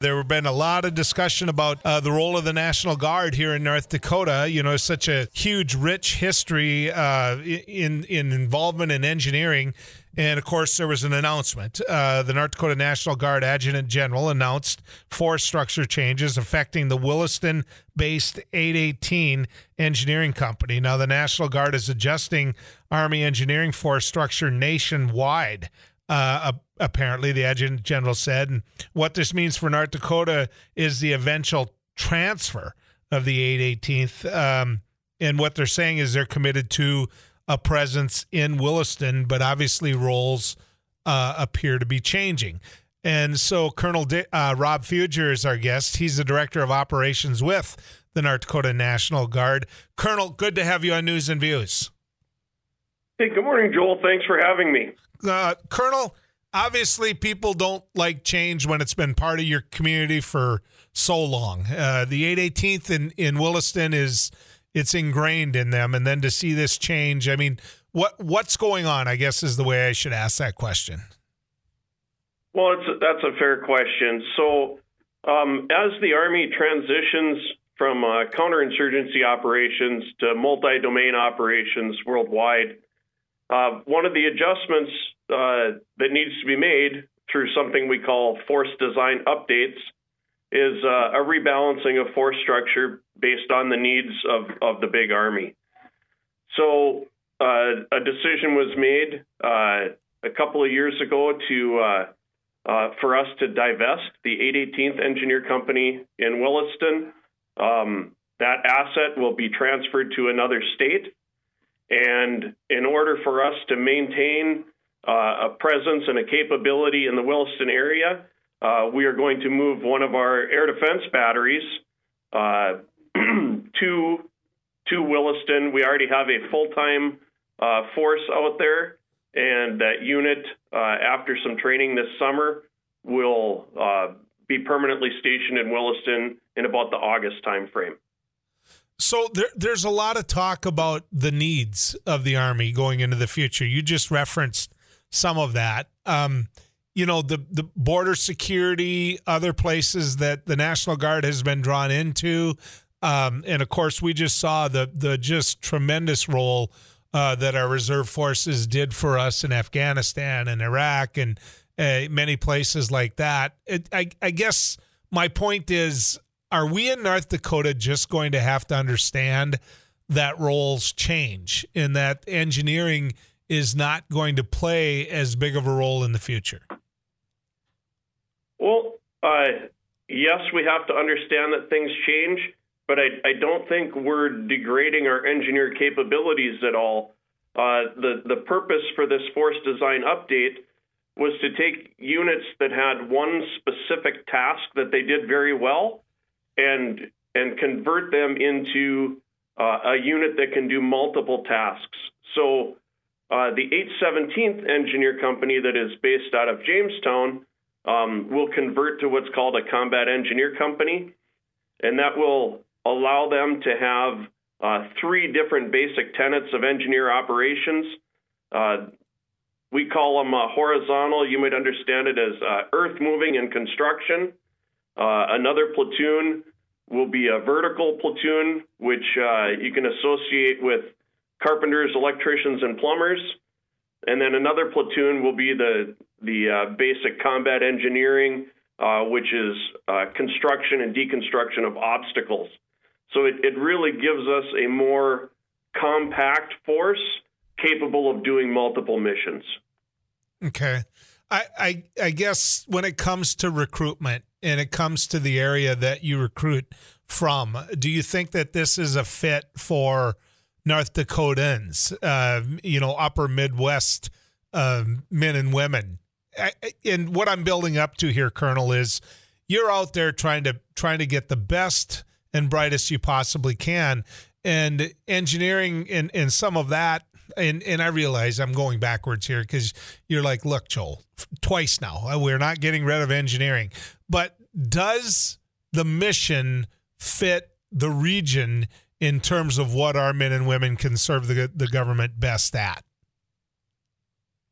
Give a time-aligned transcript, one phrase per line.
[0.00, 3.34] There have been a lot of discussion about uh, the role of the National Guard
[3.34, 4.46] here in North Dakota.
[4.48, 9.74] You know, such a huge, rich history uh, in in involvement in engineering.
[10.16, 11.80] And of course, there was an announcement.
[11.88, 17.64] Uh, the North Dakota National Guard Adjutant General announced force structure changes affecting the Williston
[17.96, 19.48] based 818
[19.80, 20.78] Engineering Company.
[20.78, 22.54] Now, the National Guard is adjusting
[22.88, 25.70] Army engineering force structure nationwide
[26.08, 28.48] uh, apparently, the adjutant general said.
[28.48, 28.62] And
[28.92, 32.74] what this means for North Dakota is the eventual transfer
[33.10, 34.34] of the 818th.
[34.34, 34.80] Um,
[35.20, 37.08] and what they're saying is they're committed to
[37.46, 40.56] a presence in Williston, but obviously roles
[41.06, 42.60] uh, appear to be changing.
[43.02, 45.96] And so Colonel uh, Rob Fuger is our guest.
[45.96, 47.76] He's the director of operations with
[48.14, 49.66] the North Dakota National Guard.
[49.96, 51.90] Colonel, good to have you on News and Views.
[53.18, 53.98] Hey, good morning, Joel.
[54.02, 54.92] Thanks for having me
[55.26, 56.14] uh, Colonel,
[56.52, 61.64] obviously people don't like change when it's been part of your community for so long.
[61.66, 64.30] Uh, the 818th in, in Williston is
[64.74, 67.58] it's ingrained in them, and then to see this change, I mean,
[67.92, 69.08] what what's going on?
[69.08, 71.00] I guess is the way I should ask that question.
[72.52, 74.22] Well, it's that's a fair question.
[74.36, 74.78] So,
[75.26, 77.38] um, as the Army transitions
[77.76, 82.76] from uh, counterinsurgency operations to multi-domain operations worldwide,
[83.50, 84.92] uh, one of the adjustments
[85.30, 89.78] uh, that needs to be made through something we call force design updates
[90.50, 95.10] is uh, a rebalancing of force structure based on the needs of, of the big
[95.12, 95.54] army.
[96.56, 97.06] So
[97.40, 102.04] uh, a decision was made uh, a couple of years ago to
[103.00, 107.12] for us to divest the 818th Engineer Company in Williston.
[107.58, 111.14] Um, that asset will be transferred to another state
[111.90, 114.64] and in order for us to maintain
[115.06, 118.26] uh, a presence and a capability in the Williston area,
[118.60, 121.62] uh, we are going to move one of our air defense batteries
[122.32, 122.78] uh,
[123.14, 124.18] to
[124.88, 125.72] to Williston.
[125.72, 127.18] We already have a full time
[127.58, 128.96] uh, force out there,
[129.34, 132.64] and that unit, uh, after some training this summer,
[133.04, 134.08] will uh,
[134.48, 137.96] be permanently stationed in Williston in about the August timeframe.
[138.98, 143.16] So there, there's a lot of talk about the needs of the army going into
[143.16, 143.64] the future.
[143.64, 144.74] You just referenced
[145.10, 145.88] some of that.
[146.04, 146.48] Um,
[146.94, 151.92] you know the the border security, other places that the National Guard has been drawn
[151.92, 152.54] into,
[153.02, 156.72] um, and of course we just saw the the just tremendous role
[157.14, 161.38] uh, that our reserve forces did for us in Afghanistan and Iraq and
[161.78, 163.54] uh, many places like that.
[163.66, 164.76] It, I, I guess
[165.12, 166.18] my point is
[166.50, 169.58] are we in North Dakota just going to have to understand
[170.08, 173.12] that roles change and that engineering
[173.48, 176.62] is not going to play as big of a role in the future?
[178.58, 179.68] Well, uh,
[180.08, 182.40] yes, we have to understand that things change,
[182.86, 187.14] but I, I don't think we're degrading our engineer capabilities at all.
[187.54, 190.58] Uh, the the purpose for this force design update
[191.16, 196.04] was to take units that had one specific task that they did very well
[196.58, 197.00] and
[197.34, 199.22] and convert them into
[199.58, 201.98] uh, a unit that can do multiple tasks.
[202.34, 202.76] So
[203.30, 203.70] uh, the
[204.02, 207.46] 817th Engineer Company that is based out of Jamestown
[207.84, 211.14] um, will convert to what's called a Combat Engineer Company,
[211.82, 214.26] and that will allow them to have
[214.60, 217.86] uh, three different basic tenets of engineer operations.
[218.50, 218.76] Uh,
[219.70, 221.28] we call them uh, horizontal.
[221.28, 224.32] You might understand it as uh, earth moving and construction.
[224.98, 226.42] Uh, another platoon
[226.90, 230.86] will be a vertical platoon, which uh, you can associate with
[231.40, 233.20] carpenters, electricians, and plumbers.
[234.06, 238.46] And then another platoon will be the the uh, basic combat engineering,
[238.78, 242.48] uh, which is uh, construction and deconstruction of obstacles.
[243.14, 245.30] So it, it really gives us a more
[245.80, 247.00] compact force
[247.56, 249.44] capable of doing multiple missions.
[250.44, 250.82] Okay.
[251.30, 255.74] I, I, I guess when it comes to recruitment and it comes to the area
[255.74, 256.66] that you recruit
[257.06, 260.16] from, do you think that this is a fit for
[260.64, 264.10] North Dakotans, uh, you know, upper Midwest
[264.52, 265.98] uh, men and women?
[266.38, 266.52] I,
[266.84, 269.00] and what I'm building up to here, Colonel, is
[269.48, 274.04] you're out there trying to trying to get the best and brightest you possibly can,
[274.44, 277.04] and engineering and and some of that
[277.36, 279.74] and and I realize I'm going backwards here because
[280.08, 281.02] you're like, look, Joel,
[281.40, 283.70] twice now uh, we're not getting rid of engineering,
[284.08, 285.38] but does
[285.72, 286.66] the mission
[286.98, 288.66] fit the region
[289.00, 292.84] in terms of what our men and women can serve the the government best at?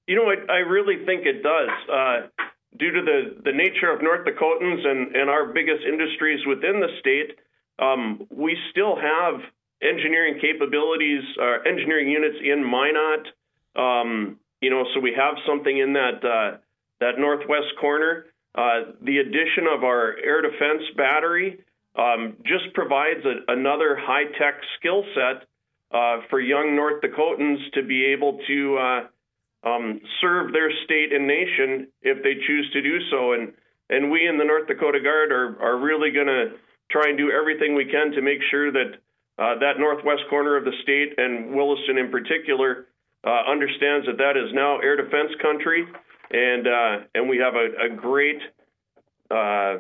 [0.07, 1.71] You know, I, I really think it does.
[1.93, 2.47] Uh,
[2.79, 6.89] due to the, the nature of North Dakotans and, and our biggest industries within the
[7.01, 7.39] state,
[7.79, 9.41] um, we still have
[9.83, 13.27] engineering capabilities, uh, engineering units in Minot.
[13.75, 16.59] Um, you know, so we have something in that uh,
[17.01, 18.27] that northwest corner.
[18.57, 21.61] Uh, the addition of our air defense battery
[21.95, 25.47] um, just provides a, another high tech skill set
[25.93, 31.27] uh, for young North Dakotans to be able to uh, um, serve their state and
[31.27, 33.33] nation if they choose to do so.
[33.33, 33.53] And
[33.89, 36.57] and we in the North Dakota Guard are are really going to
[36.91, 38.99] try and do everything we can to make sure that
[39.39, 42.87] uh, that northwest corner of the state and Williston in particular
[43.25, 45.85] uh, understands that that is now air defense country,
[46.31, 48.41] and uh, and we have a, a great
[49.31, 49.77] uh,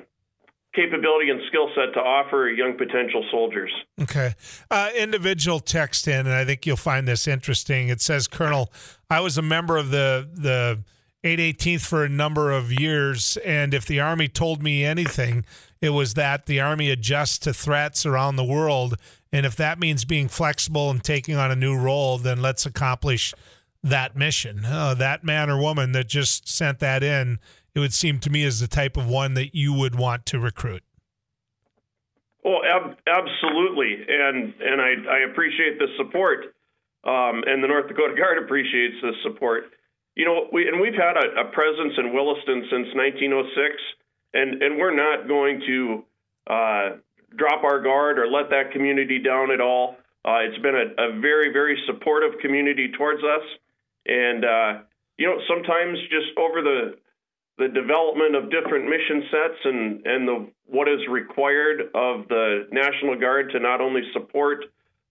[0.74, 3.72] capability and skill set to offer young potential soldiers.
[4.00, 4.34] Okay.
[4.70, 7.88] Uh, individual text in, and I think you'll find this interesting.
[7.88, 8.70] It says, Colonel,
[9.10, 10.84] I was a member of the the
[11.24, 15.44] 818th for a number of years, and if the Army told me anything,
[15.80, 18.94] it was that the Army adjusts to threats around the world.
[19.32, 23.34] And if that means being flexible and taking on a new role, then let's accomplish
[23.88, 24.64] that mission.
[24.64, 27.38] Uh, that man or woman that just sent that in
[27.74, 30.40] it would seem to me as the type of one that you would want to
[30.40, 30.82] recruit.
[32.42, 36.54] Oh, ab- absolutely, and and I, I appreciate the support,
[37.04, 39.64] um, and the North Dakota Guard appreciates the support.
[40.14, 43.76] You know, we and we've had a, a presence in Williston since 1906,
[44.34, 46.04] and and we're not going to
[46.46, 46.88] uh,
[47.36, 49.96] drop our guard or let that community down at all.
[50.24, 53.44] Uh, it's been a, a, very very supportive community towards us,
[54.06, 54.82] and uh,
[55.18, 56.96] you know sometimes just over the
[57.58, 63.18] the development of different mission sets and, and the, what is required of the National
[63.18, 64.66] Guard to not only support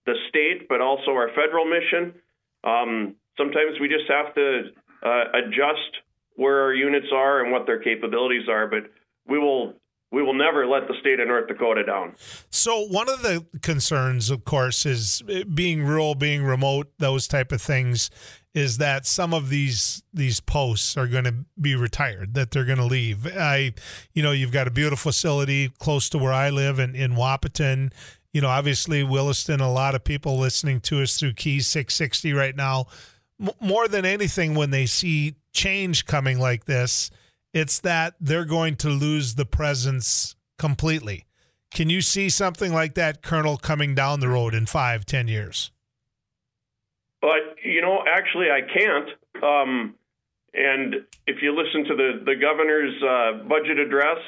[0.06, 2.14] the state but also our federal mission.
[2.62, 4.62] Um, sometimes we just have to
[5.04, 6.02] uh, adjust
[6.36, 8.90] where our units are and what their capabilities are, but
[9.26, 9.74] we will
[10.12, 12.14] we will never let the state of North Dakota down.
[12.48, 15.22] So one of the concerns, of course, is
[15.52, 18.08] being rural, being remote, those type of things
[18.56, 22.78] is that some of these these posts are going to be retired that they're going
[22.78, 23.26] to leave.
[23.26, 23.74] I
[24.14, 27.92] you know you've got a beautiful facility close to where i live in in wahpeton
[28.32, 32.56] you know obviously williston a lot of people listening to us through KEYZ 660 right
[32.56, 32.86] now.
[33.60, 37.10] More than anything when they see change coming like this
[37.52, 41.26] it's that they're going to lose the presence completely.
[41.72, 45.70] Can you see something like that colonel coming down the road in five ten years?
[47.20, 49.08] But you know, actually, I can't.
[49.42, 49.94] Um,
[50.54, 50.94] and
[51.26, 54.18] if you listen to the the governor's uh, budget address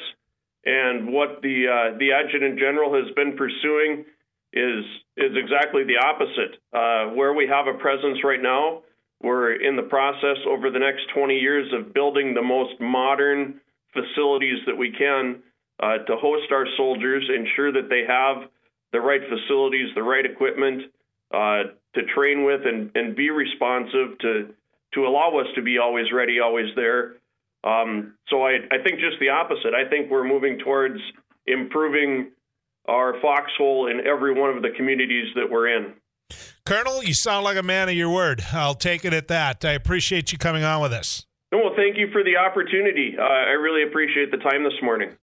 [0.65, 4.05] and what the uh, the adjutant general has been pursuing
[4.53, 4.85] is
[5.17, 6.59] is exactly the opposite.
[6.73, 8.83] Uh, where we have a presence right now,
[9.21, 13.59] we're in the process over the next 20 years of building the most modern
[13.93, 15.41] facilities that we can
[15.81, 18.49] uh, to host our soldiers, ensure that they have
[18.91, 20.83] the right facilities, the right equipment,
[21.33, 21.63] uh,
[21.95, 24.53] to train with and, and be responsive to
[24.93, 27.17] to allow us to be always ready, always there.
[27.63, 29.73] Um, so I, I think just the opposite.
[29.75, 30.99] I think we're moving towards
[31.45, 32.31] improving
[32.87, 35.93] our foxhole in every one of the communities that we're in.
[36.65, 38.43] Colonel, you sound like a man of your word.
[38.51, 39.63] I'll take it at that.
[39.63, 41.25] I appreciate you coming on with us.
[41.51, 43.15] Well, thank you for the opportunity.
[43.17, 45.09] Uh, I really appreciate the time this morning.